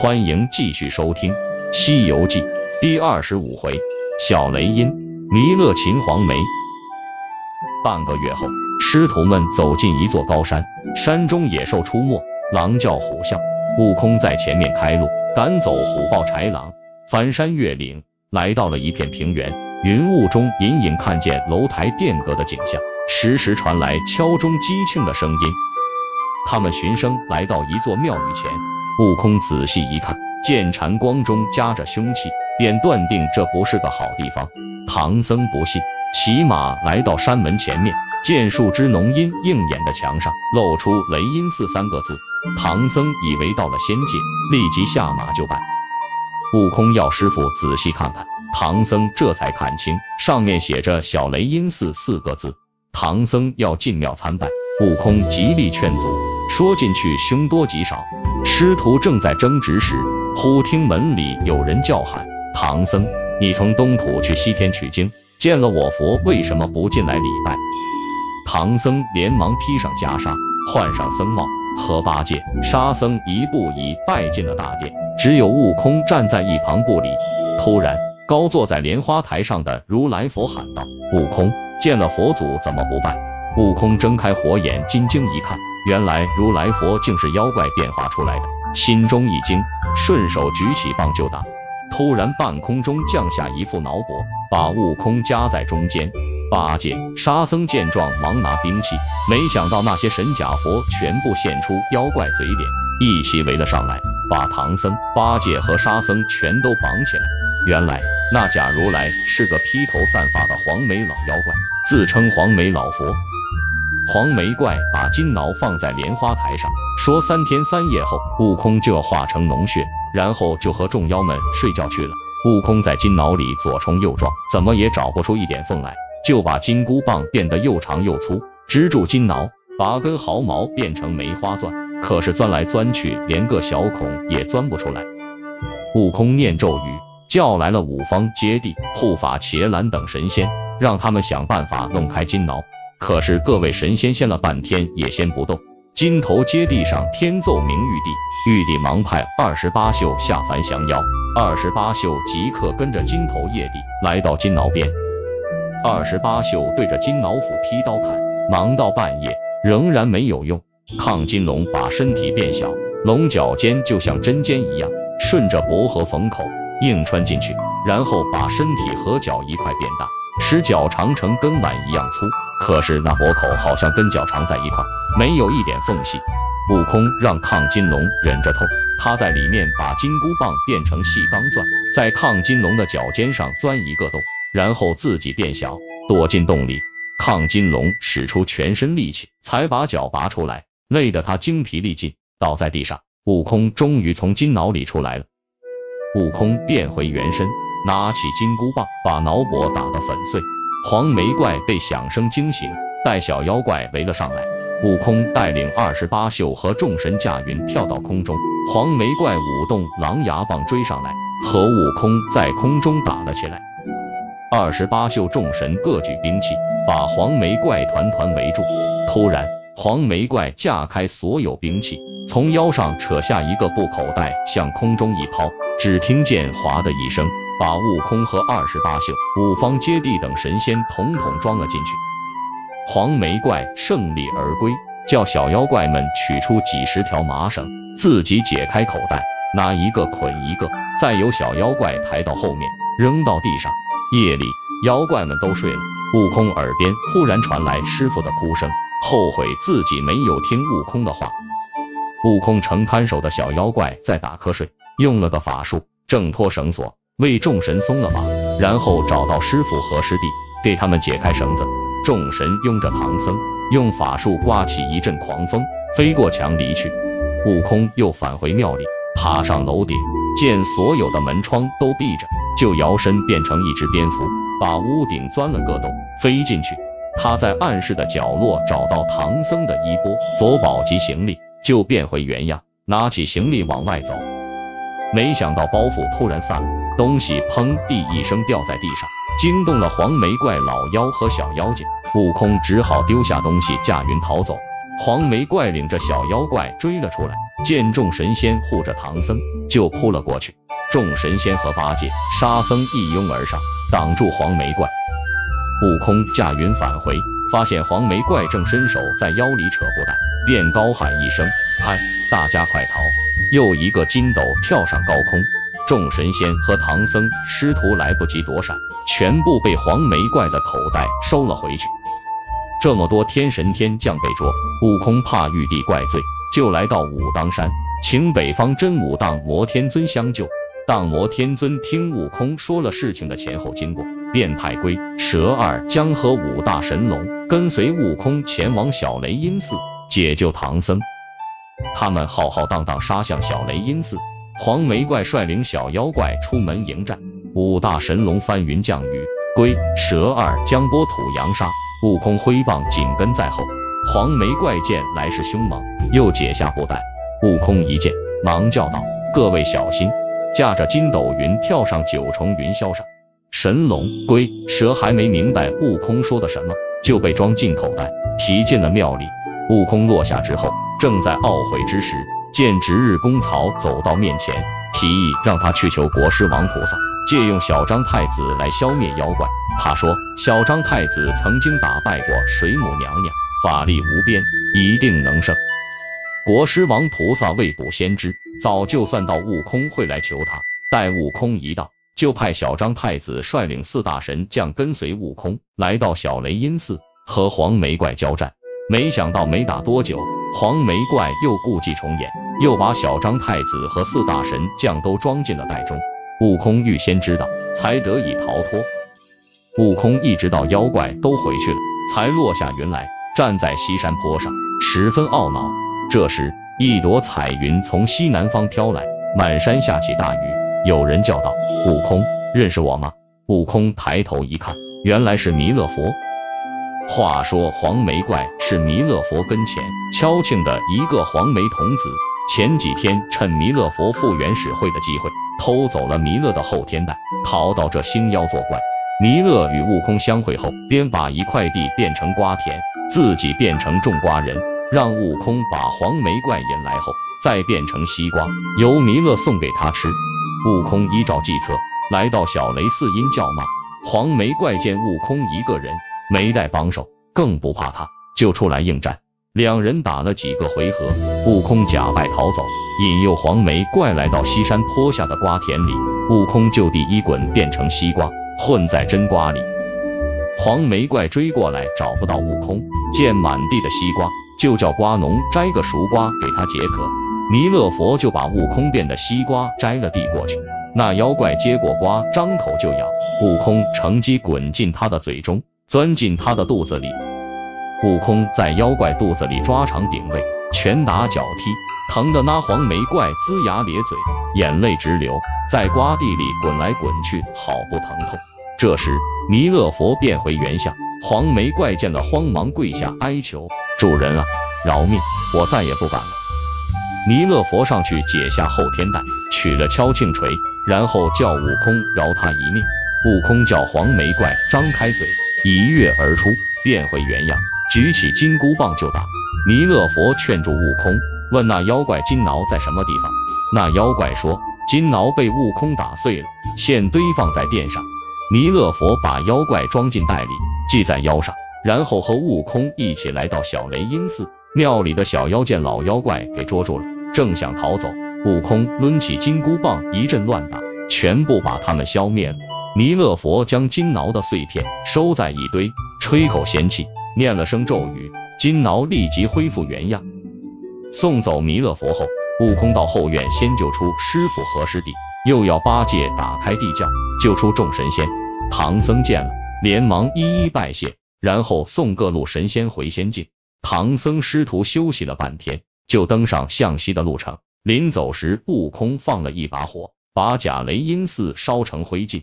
[0.00, 1.30] 欢迎继续收听
[1.74, 2.40] 《西游记》
[2.80, 3.78] 第二十五回：
[4.18, 4.90] 小雷音
[5.30, 6.34] 弥勒擒黄梅。
[7.84, 8.46] 半个月后，
[8.80, 10.64] 师徒们走进一座高山，
[10.96, 12.18] 山中野兽出没，
[12.50, 13.38] 狼叫虎啸。
[13.78, 16.72] 悟空在前面开路，赶走虎豹豺狼，
[17.10, 19.52] 翻山越岭，来到了一片平原。
[19.84, 25.52] 云雾中隐隐看见楼台殿阁的景象，时时传来敲钟击磬的声音。
[26.46, 28.50] 他们循声来到一座庙宇前。
[28.98, 34.46] 悟空仔细一看，见禅光中夹着凶器，便断定这不是个好地方。
[34.88, 35.80] 唐僧不信，
[36.12, 37.94] 骑马来到山门前面，
[38.24, 42.18] 见树枝浓阴映眼的墙上露出“雷音寺”三个字。
[42.58, 44.18] 唐僧以为到了仙界，
[44.52, 45.60] 立即下马就拜。
[46.52, 52.56] 悟空要师傅仔细看看，唐僧这才看清，上面写着“小雷音寺”四个字。
[52.92, 54.48] 唐僧要进庙参拜，
[54.80, 56.08] 悟空极力劝阻，
[56.48, 58.02] 说进去凶多吉少。
[58.44, 59.94] 师徒正在争执时，
[60.34, 63.04] 忽听门里有人叫喊：“唐僧，
[63.42, 67.54] 你从东土去西天取经，见了我佛，为什么不进来礼拜？”
[68.50, 70.32] 唐僧连忙披上袈裟，
[70.72, 71.44] 换上僧帽，
[71.76, 74.90] 和八戒、沙僧一步一拜进了大殿。
[75.18, 77.08] 只有悟空站在一旁不理。
[77.58, 83.14] 突然，高坐在莲花台上的如来佛喊道：“悟空，见了佛祖怎么不拜？”
[83.60, 85.58] 悟空睁开火眼金睛一看。
[85.86, 89.62] 原来如来佛竟是妖怪变化出来的，心中一惊，
[89.94, 91.44] 顺手举起棒就打。
[91.90, 96.10] 突然半空中降下一副挠脖，把悟空夹在中间。
[96.50, 98.96] 八戒、沙僧见状，忙拿兵器，
[99.28, 102.68] 没想到那些神假佛全部现出妖怪嘴脸，
[103.02, 107.22] 一起围了上来，把唐僧、八戒和沙僧全都绑起来。
[107.66, 108.00] 原来
[108.32, 111.54] 那假如来是个披头散发的黄眉老妖怪，
[111.86, 113.14] 自称黄眉老佛。
[114.12, 122.12] 黄眉怪把金挠放在莲花台上，说三天三夜后，悟空就要化成脓血，然后就和众妖们睡觉去了。
[122.44, 125.94] 悟空在金挠里左冲右撞，怎么也找不出一点缝来，
[126.26, 129.48] 就把金箍棒变得又长又粗，支住金挠，
[129.78, 135.04] 拔根毫毛变成梅花钻，可是钻来钻去，连个小孔也钻不出来。
[135.94, 136.98] 悟空念咒语，
[137.28, 140.48] 叫来了五方揭谛、护法伽蓝等神仙，
[140.80, 142.60] 让他们想办法弄开金挠。
[143.00, 145.58] 可是各位神仙仙了半天也仙不动，
[145.94, 151.00] 金头接地上天奏明玉帝，玉帝忙派二十八宿下凡降妖，
[151.34, 154.86] 二十八宿即刻跟着金头夜帝来到金挠边，
[155.82, 158.18] 二十八宿对着金挠斧劈刀砍，
[158.50, 159.34] 忙到半夜
[159.64, 160.60] 仍然没有用，
[160.98, 162.70] 亢金龙把身体变小，
[163.04, 166.44] 龙角尖就像针尖一样，顺着薄荷缝口
[166.82, 167.56] 硬穿进去，
[167.86, 170.06] 然后把身体和脚一块变大。
[170.40, 172.26] 使脚长成跟碗一样粗，
[172.60, 174.82] 可是那脖口好像跟脚长在一块，
[175.18, 176.18] 没有一点缝隙。
[176.72, 178.66] 悟空让亢金龙忍着痛，
[178.98, 181.64] 他在里面把金箍棒变成细钢钻，
[181.94, 184.20] 在亢金龙的脚尖上钻一个洞，
[184.54, 185.78] 然后自己变小，
[186.08, 186.80] 躲进洞里。
[187.22, 193.00] 亢金龙使出全身力气，才把脚拔出来，累得他精疲力尽，倒在地上。
[193.24, 195.24] 悟空终于从金脑里出来了，
[196.16, 197.46] 悟空变回原身。
[197.86, 200.40] 拿起金箍棒，把挠脖打得粉碎。
[200.88, 202.70] 黄眉怪被响声惊醒，
[203.04, 204.42] 带小妖怪围了上来。
[204.82, 208.34] 悟空带领二十八宿和众神驾云跳到空中，
[208.72, 211.14] 黄眉怪舞动狼牙棒追上来，
[211.44, 213.60] 和悟空在空中打了起来。
[214.50, 216.54] 二十八宿众神各举兵器，
[216.86, 218.62] 把黄眉怪团团围住。
[219.06, 219.46] 突然，
[219.76, 227.28] 黄眉怪架开所有兵器，从腰上扯下一个布口袋，向空中一抛，只听见“哗”的一声。
[227.60, 231.92] 把悟空和二十八宿、五方揭谛等神仙统统装了进去。
[232.88, 234.72] 黄眉怪胜利而归，
[235.06, 237.62] 叫小妖怪们取出几十条麻绳，
[237.98, 239.22] 自己解开口袋，
[239.54, 242.66] 拿一个捆一个，再由小妖怪抬到后面，
[242.98, 243.70] 扔到地上。
[244.12, 244.46] 夜里，
[244.86, 245.78] 妖怪们都睡了，
[246.14, 248.70] 悟空耳边忽然传来师傅的哭声，
[249.02, 251.28] 后悔自己没有听悟空的话。
[252.24, 256.96] 悟空成看守的小妖怪在打瞌睡，用了个法术挣脱绳索。
[257.20, 258.24] 为众神松了绑，
[258.58, 260.22] 然后找到师傅和师弟，
[260.64, 261.62] 给他们解开绳子。
[262.02, 263.36] 众神拥着唐僧，
[263.72, 265.62] 用法术刮起一阵狂风，
[265.94, 266.90] 飞过墙离去。
[267.44, 268.84] 悟空又返回庙里，
[269.14, 269.94] 爬上楼顶，
[270.40, 272.26] 见所有的门窗都闭着，
[272.58, 274.24] 就摇身变成一只蝙蝠，
[274.58, 275.92] 把屋顶钻了个洞，
[276.22, 276.74] 飞进去。
[277.18, 284.14] 他在暗室的角落找到唐僧的衣钵、佛宝及行李，就变回原样，拿起行李往外走。
[285.12, 286.68] 没想到包袱突然散了。
[286.96, 289.08] 东西砰地一声掉在地上，
[289.40, 291.86] 惊动了黄眉怪老妖和小妖精。
[292.14, 294.58] 悟空只好丢下东西，驾云逃走。
[295.02, 297.34] 黄眉怪领着小妖怪追了出来，
[297.64, 299.38] 见众神仙护着唐僧，
[299.70, 300.54] 就扑了过去。
[300.90, 303.58] 众神仙和八戒、沙僧一拥而上，
[303.90, 304.86] 挡住黄眉怪。
[304.86, 307.14] 悟空驾云返回，
[307.50, 310.14] 发现黄眉怪正伸手在腰里扯布袋，
[310.46, 311.46] 便高喊一声
[311.82, 311.98] ：“嗨，
[312.30, 312.98] 大家快逃！”
[313.52, 315.42] 又一个筋斗跳上高空，
[315.86, 318.76] 众神仙和唐僧师徒来不及躲闪，
[319.06, 321.84] 全部被黄眉怪的口袋收了回去。
[322.82, 324.50] 这么多天神天将被捉，
[324.82, 326.20] 悟空怕玉帝怪罪，
[326.54, 327.70] 就来到武当山，
[328.02, 330.48] 请北方真武当摩天尊相救。
[330.86, 339.76] 当摩天尊听悟空说了事情的前后经过，便派龟蛇二将和五大神龙跟随悟空前往小雷音寺
[340.08, 340.98] 解救唐僧。
[341.94, 344.16] 他们浩浩荡荡杀向小雷音寺，
[344.58, 347.18] 黄眉怪率领小妖怪出门迎战，
[347.54, 349.24] 五大神龙翻云降雨，
[349.56, 351.68] 龟蛇二将波土扬沙。
[352.02, 353.62] 悟空挥棒紧跟在后，
[354.12, 355.82] 黄眉怪见来势凶猛，
[356.12, 357.02] 又解下布袋。
[357.42, 358.10] 悟空一见，
[358.42, 359.02] 忙叫道
[359.34, 360.08] ：“各位小心！”
[360.56, 363.04] 驾着筋斗云跳上九重云霄上。
[363.50, 366.72] 神龙、龟、蛇还没明白悟空说的什么，
[367.04, 369.26] 就被装进口袋，提进了庙里。
[369.68, 372.14] 悟空落下之后，正在懊悔之时，
[372.52, 374.54] 见值日公曹走到面前，
[374.92, 376.94] 提议让他去求国师王菩萨，
[377.26, 379.48] 借用小张太子来消灭妖怪。
[379.78, 384.42] 他说：“小张太子曾经打败过水母娘娘，法力无边，
[384.74, 385.56] 一定能胜。”
[386.44, 390.60] 国师王菩萨未卜先知，早就算到悟空会来求他。
[390.92, 398.52] 待悟空一到，就派小张太子率领四大神将跟随悟空来到小雷音寺和黄眉怪交战。
[398.90, 400.18] 没想到没打多久，
[400.52, 402.28] 黄眉怪又故伎重演，
[402.60, 405.96] 又把小张太子和四大神将都装进了袋中。
[406.40, 408.82] 悟空预先知道，才得以逃脱。
[409.78, 411.76] 悟空一直到妖怪都回去了，
[412.12, 414.52] 才落下云来，站在西山坡上，
[414.82, 415.70] 十分懊恼。
[416.10, 419.06] 这时，一朵彩云从西南方飘来，
[419.38, 420.38] 满山下起大雨。
[420.88, 421.52] 有人叫道
[421.86, 422.24] ：“悟空，
[422.56, 423.12] 认识我吗？”
[423.46, 426.12] 悟空抬头一看，原来是弥勒佛。
[427.08, 429.82] 话说黄眉怪是弥勒佛跟前
[430.12, 432.10] 敲磬的一个黄眉童子，
[432.54, 438.78] 前几天趁弥勒佛复原始会的机会，偷走了弥勒的后天袋，逃到这星妖作怪。
[439.20, 442.78] 弥勒与悟空相会后，便把一块地变成瓜田，
[443.10, 444.56] 自己变成种瓜人，
[444.92, 447.12] 让悟空把黄眉怪引来后，
[447.42, 448.46] 再变成西瓜，
[448.80, 450.08] 由弥勒送给他吃。
[450.68, 451.74] 悟空依照计策，
[452.12, 453.64] 来到小雷寺因叫骂。
[454.02, 455.92] 黄眉怪见悟空一个人
[456.30, 459.18] 没带帮手，更不怕他，就出来应战。
[459.52, 461.06] 两人打了几个回合，
[461.46, 462.62] 悟空假败逃走，
[463.02, 465.92] 引诱黄眉怪来到西山坡下的瓜田里，
[466.30, 468.30] 悟空就地一滚，变成西瓜。
[468.58, 469.60] 混在真瓜里，
[470.58, 472.80] 黄眉怪追过来找不到悟空，
[473.10, 474.28] 见满地的西瓜，
[474.58, 477.08] 就叫瓜农摘个熟瓜给他解渴。
[477.50, 480.56] 弥勒佛就把悟空变的西瓜摘了递过去，
[480.94, 483.06] 那妖怪接过瓜，张口就咬，
[483.42, 487.08] 悟空乘机滚进他的嘴中，钻进他的肚子里。
[488.04, 490.40] 悟空在妖怪肚子里抓长顶位，
[490.72, 494.16] 拳打脚踢，疼得那黄眉怪龇牙咧嘴，
[494.54, 495.36] 眼泪直流，
[495.68, 498.38] 在瓜地里滚来滚去，好不疼痛。
[498.78, 499.10] 这时，
[499.50, 500.94] 弥勒佛变回原相，
[501.24, 503.66] 黄眉怪见了，慌忙跪下哀求
[503.98, 504.44] ：“主人啊，
[504.86, 505.18] 饶命！
[505.58, 506.28] 我再也不敢了。”
[507.28, 509.20] 弥勒佛上去解下后天袋，
[509.52, 510.48] 取了敲磬锤，
[510.86, 512.80] 然后叫悟空饶他一命。
[513.26, 515.26] 悟空叫黄眉怪张开嘴，
[515.64, 516.48] 一跃而出，
[516.82, 517.58] 变回原样，
[517.92, 519.26] 举起金箍棒就打。
[519.68, 521.18] 弥勒佛劝住悟空，
[521.52, 523.30] 问那妖怪金挠在什么地方？
[523.74, 528.02] 那妖怪说：“金挠被悟空打碎了，现堆放在殿上。”
[528.50, 530.50] 弥勒佛把妖怪装进袋里，
[530.90, 538.08] 系在腰上，然后和悟空一起来到小雷音寺庙里的小妖见老妖怪给捉住了，正想逃走，
[538.46, 542.56] 悟空抡起金箍棒一阵乱打，全部把他们消灭了。
[542.96, 547.06] 弥勒佛将金挠的碎片收在一堆，吹口仙气，
[547.36, 550.24] 念了声咒语，金挠立即恢复原样。
[551.12, 552.26] 送走弥勒佛后，
[552.60, 555.12] 悟空到后院先救出师傅和师弟。
[555.48, 557.06] 又要八戒打开地窖
[557.42, 558.28] 救出众神仙，
[558.70, 559.50] 唐僧见了，
[559.82, 563.46] 连忙一一拜谢，然后送各路神仙回仙境。
[563.82, 567.58] 唐僧师徒休息了半天，就登上向西的路程。
[567.82, 572.42] 临走时，悟空放了一把火，把假雷音寺烧成灰烬。